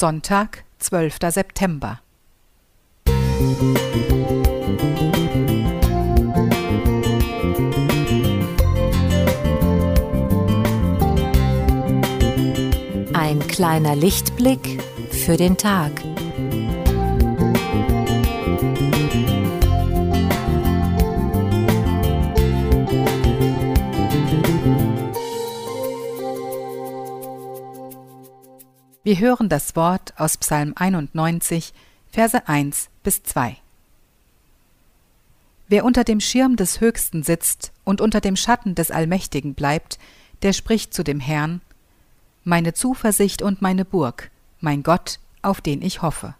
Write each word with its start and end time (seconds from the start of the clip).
Sonntag, 0.00 0.64
12. 0.78 1.18
September. 1.28 2.00
Ein 13.12 13.40
kleiner 13.48 13.94
Lichtblick 13.94 14.82
für 15.10 15.36
den 15.36 15.58
Tag. 15.58 15.92
Wir 29.02 29.18
hören 29.18 29.48
das 29.48 29.76
Wort 29.76 30.12
aus 30.18 30.36
Psalm 30.36 30.74
91, 30.76 31.72
Verse 32.12 32.46
1 32.46 32.90
bis 33.02 33.22
2. 33.22 33.56
Wer 35.68 35.86
unter 35.86 36.04
dem 36.04 36.20
Schirm 36.20 36.56
des 36.56 36.82
Höchsten 36.82 37.22
sitzt 37.22 37.72
und 37.84 38.02
unter 38.02 38.20
dem 38.20 38.36
Schatten 38.36 38.74
des 38.74 38.90
Allmächtigen 38.90 39.54
bleibt, 39.54 39.98
der 40.42 40.52
spricht 40.52 40.92
zu 40.92 41.02
dem 41.02 41.18
Herrn, 41.18 41.62
Meine 42.44 42.74
Zuversicht 42.74 43.40
und 43.40 43.62
meine 43.62 43.86
Burg, 43.86 44.30
mein 44.60 44.82
Gott, 44.82 45.18
auf 45.40 45.62
den 45.62 45.80
ich 45.80 46.02
hoffe. 46.02 46.34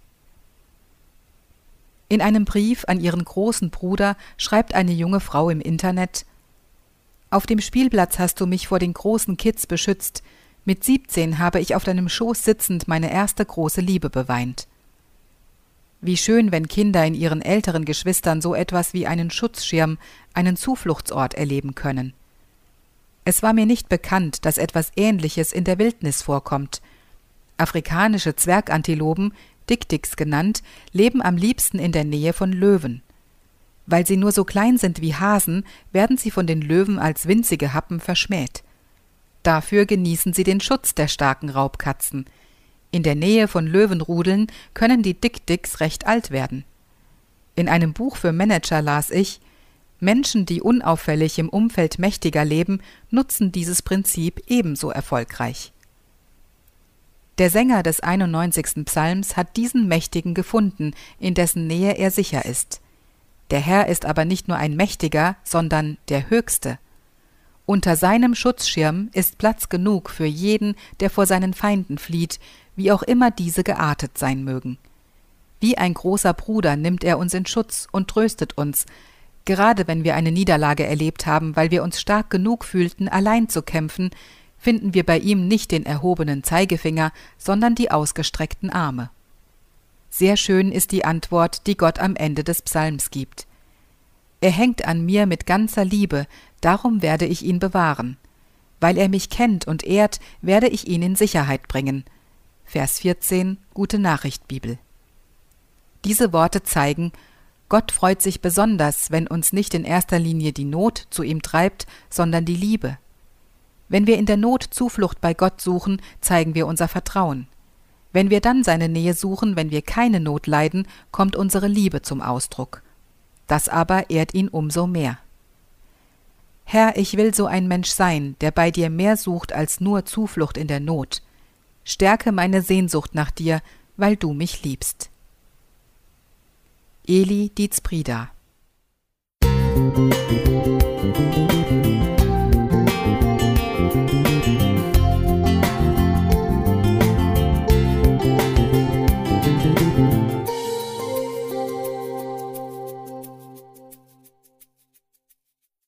In 2.11 2.21
einem 2.21 2.45
Brief 2.45 2.85
an 2.89 3.01
ihren 3.01 3.25
großen 3.25 3.71
Bruder 3.71 4.19
schreibt 4.37 4.75
eine 4.75 4.93
junge 4.93 5.21
Frau 5.21 5.49
im 5.49 5.63
Internet 5.63 6.27
Auf 7.31 7.47
dem 7.47 7.63
Spielplatz 7.63 8.19
hast 8.19 8.39
du 8.39 8.45
mich 8.45 8.69
vor 8.69 8.79
den 8.79 8.93
großen 8.93 9.39
Kids 9.39 9.67
beschützt, 9.67 10.23
mit 10.65 10.85
17 10.85 11.39
habe 11.39 11.61
ich 11.61 11.75
auf 11.75 11.85
deinem 11.85 12.09
Schoß 12.09 12.45
sitzend 12.45 12.87
meine 12.87 13.11
erste 13.11 13.45
große 13.45 13.81
Liebe 13.81 14.11
beweint. 14.11 14.67
Wie 16.03 16.17
schön, 16.17 16.51
wenn 16.51 16.69
Kinder 16.69 17.05
in 17.05 17.15
ihren 17.15 17.43
älteren 17.43 17.85
Geschwistern 17.85 18.41
so 18.41 18.55
etwas 18.55 18.95
wie 18.95 19.07
einen 19.07 19.31
Schutzschirm, 19.31 19.99
einen 20.33 20.57
Zufluchtsort 20.57 21.35
erleben 21.35 21.75
können. 21.75 22.15
Es 23.25 23.43
war 23.43 23.53
mir 23.53 23.67
nicht 23.67 23.89
bekannt, 23.89 24.47
dass 24.47 24.57
etwas 24.57 24.93
Ähnliches 24.97 25.53
in 25.53 25.65
der 25.65 25.79
Wildnis 25.79 26.23
vorkommt. 26.23 26.81
Afrikanische 27.59 28.35
Zwergantilopen, 28.35 29.35
Diktiks 29.69 30.17
genannt, 30.17 30.63
leben 30.93 31.23
am 31.23 31.37
liebsten 31.37 31.79
in 31.79 31.93
der 31.93 32.05
Nähe 32.05 32.33
von 32.33 32.53
Löwen. 32.53 33.03
Weil 33.87 34.07
sie 34.07 34.17
nur 34.17 34.33
so 34.33 34.45
klein 34.45 34.79
sind 34.79 35.03
wie 35.03 35.15
Hasen, 35.15 35.65
werden 35.93 36.17
sie 36.17 36.31
von 36.31 36.47
den 36.47 36.63
Löwen 36.63 36.99
als 36.99 37.29
winzige 37.29 37.75
Happen 37.75 38.01
verschmäht. 38.01 38.63
Dafür 39.43 39.87
genießen 39.87 40.33
sie 40.33 40.45
den 40.45 40.61
Schutz 40.61 40.95
der 40.95 41.09
starken 41.09 41.49
Raubkatzen. 41.49 42.27
In 42.91 43.03
der 43.03 43.15
Nähe 43.15 43.49
von 43.49 43.67
Löwenrudeln 43.67 44.49
können 44.75 45.03
die 45.03 45.15
Dick-Dicks 45.15 45.81
recht 45.81 46.07
alt 46.07 46.31
werden. 46.31 46.65
In 47.57 47.69
einem 47.69 47.93
Buch 47.93 48.17
für 48.17 48.33
Manager 48.33 48.83
las 48.83 49.11
ich, 49.11 49.41
Menschen, 50.01 50.47
die 50.47 50.63
unauffällig 50.63 51.39
im 51.39 51.49
Umfeld 51.49 51.99
mächtiger 51.99 52.45
leben, 52.45 52.81
nutzen 53.11 53.53
dieses 53.53 53.83
Prinzip 53.83 54.43
ebenso 54.47 54.91
erfolgreich. 54.91 55.73
Der 57.39 57.51
Sänger 57.51 57.83
des 57.83 58.01
91. 58.01 58.85
Psalms 58.85 59.37
hat 59.37 59.57
diesen 59.57 59.89
Mächtigen 59.89 60.35
gefunden, 60.35 60.93
in 61.19 61.35
dessen 61.35 61.67
Nähe 61.67 61.97
er 61.97 62.11
sicher 62.11 62.45
ist. 62.45 62.81
Der 63.51 63.61
Herr 63.61 63.89
ist 63.89 64.05
aber 64.05 64.25
nicht 64.25 64.49
nur 64.49 64.57
ein 64.57 64.77
Mächtiger, 64.77 65.37
sondern 65.43 65.99
der 66.09 66.31
Höchste. 66.31 66.79
Unter 67.71 67.95
seinem 67.95 68.35
Schutzschirm 68.35 69.11
ist 69.13 69.39
Platz 69.39 69.69
genug 69.69 70.11
für 70.11 70.25
jeden, 70.25 70.75
der 70.99 71.09
vor 71.09 71.27
seinen 71.27 71.55
Feinden 71.55 71.99
flieht, 71.99 72.41
wie 72.75 72.91
auch 72.91 73.05
immer 73.05 73.31
diese 73.31 73.63
geartet 73.63 74.19
sein 74.19 74.43
mögen. 74.43 74.77
Wie 75.61 75.79
ein 75.79 75.95
großer 75.95 76.35
Bruder 76.35 76.75
nimmt 76.75 77.05
er 77.05 77.17
uns 77.17 77.33
in 77.33 77.47
Schutz 77.47 77.87
und 77.93 78.09
tröstet 78.09 78.59
uns, 78.59 78.87
gerade 79.45 79.87
wenn 79.87 80.03
wir 80.03 80.17
eine 80.17 80.33
Niederlage 80.33 80.85
erlebt 80.85 81.27
haben, 81.27 81.55
weil 81.55 81.71
wir 81.71 81.85
uns 81.85 82.01
stark 82.01 82.29
genug 82.29 82.65
fühlten, 82.65 83.07
allein 83.07 83.49
zu 83.49 83.63
kämpfen, 83.63 84.11
finden 84.59 84.93
wir 84.93 85.07
bei 85.07 85.21
ihm 85.21 85.47
nicht 85.47 85.71
den 85.71 85.87
erhobenen 85.87 86.43
Zeigefinger, 86.43 87.13
sondern 87.39 87.77
die 87.77 87.93
ausgestreckten 87.93 88.71
Arme. 88.71 89.11
Sehr 90.09 90.37
schön 90.37 90.73
ist 90.73 90.91
die 90.91 91.05
Antwort, 91.05 91.69
die 91.69 91.77
Gott 91.77 92.01
am 92.01 92.17
Ende 92.17 92.43
des 92.43 92.63
Psalms 92.63 93.13
gibt. 93.13 93.47
Er 94.41 94.51
hängt 94.51 94.87
an 94.87 95.05
mir 95.05 95.27
mit 95.27 95.47
ganzer 95.47 95.85
Liebe, 95.85 96.27
darum 96.61 97.03
werde 97.03 97.27
ich 97.27 97.45
ihn 97.45 97.59
bewahren. 97.59 98.17
Weil 98.81 98.97
er 98.97 99.09
mich 99.09 99.29
kennt 99.29 99.67
und 99.67 99.85
ehrt, 99.85 100.21
werde 100.41 100.69
ich 100.69 100.89
ihn 100.89 101.03
in 101.03 101.15
Sicherheit 101.15 101.69
bringen. 101.69 102.05
Vers 102.65 103.01
14, 103.01 103.59
Gute 103.75 103.99
Nachricht 103.99 104.49
Bibel. 104.49 104.79
Diese 106.05 106.33
Worte 106.33 106.63
zeigen, 106.63 107.13
Gott 107.69 107.93
freut 107.93 108.23
sich 108.23 108.41
besonders, 108.41 109.11
wenn 109.11 109.27
uns 109.27 109.53
nicht 109.53 109.75
in 109.75 109.85
erster 109.85 110.19
Linie 110.19 110.53
die 110.53 110.65
Not 110.65 111.07
zu 111.11 111.23
ihm 111.23 111.43
treibt, 111.43 111.87
sondern 112.09 112.45
die 112.45 112.57
Liebe. 112.57 112.97
Wenn 113.89 114.07
wir 114.07 114.19
in 114.19 114.27
der 114.27 114.39
Not 114.39 114.63
Zuflucht 114.71 115.21
bei 115.21 115.35
Gott 115.35 115.61
suchen, 115.61 116.01
zeigen 116.21 116.55
wir 116.55 116.67
unser 116.67 116.89
Vertrauen. 116.89 117.47
Wenn 118.13 118.31
wir 118.31 118.41
dann 118.41 118.65
seine 118.65 118.89
Nähe 118.89 119.15
suchen, 119.15 119.57
wenn 119.57 119.71
wir 119.71 119.83
keine 119.83 120.21
Not 120.21 120.47
leiden, 120.47 120.89
kommt 121.13 121.37
unsere 121.37 121.69
Liebe 121.69 122.03
zum 122.03 122.23
Ausdruck. 122.23 122.83
Das 123.51 123.69
aber 123.69 124.11
ehrt 124.11 124.33
ihn 124.33 124.47
umso 124.47 124.87
mehr. 124.87 125.19
Herr, 126.63 126.97
ich 126.97 127.17
will 127.17 127.35
so 127.35 127.47
ein 127.47 127.67
Mensch 127.67 127.91
sein, 127.91 128.37
der 128.41 128.53
bei 128.53 128.71
dir 128.71 128.91
mehr 128.91 129.17
sucht 129.17 129.53
als 129.53 129.81
nur 129.81 130.05
Zuflucht 130.05 130.57
in 130.57 130.69
der 130.69 130.79
Not. 130.79 131.21
Stärke 131.83 132.31
meine 132.31 132.63
Sehnsucht 132.63 133.17
nach 133.17 133.33
dir, 133.33 133.61
weil 133.97 134.15
du 134.15 134.35
mich 134.35 134.63
liebst. 134.63 135.11
Eli 137.09 137.51
Dietzbrida 137.59 138.31
Musik 139.75 140.31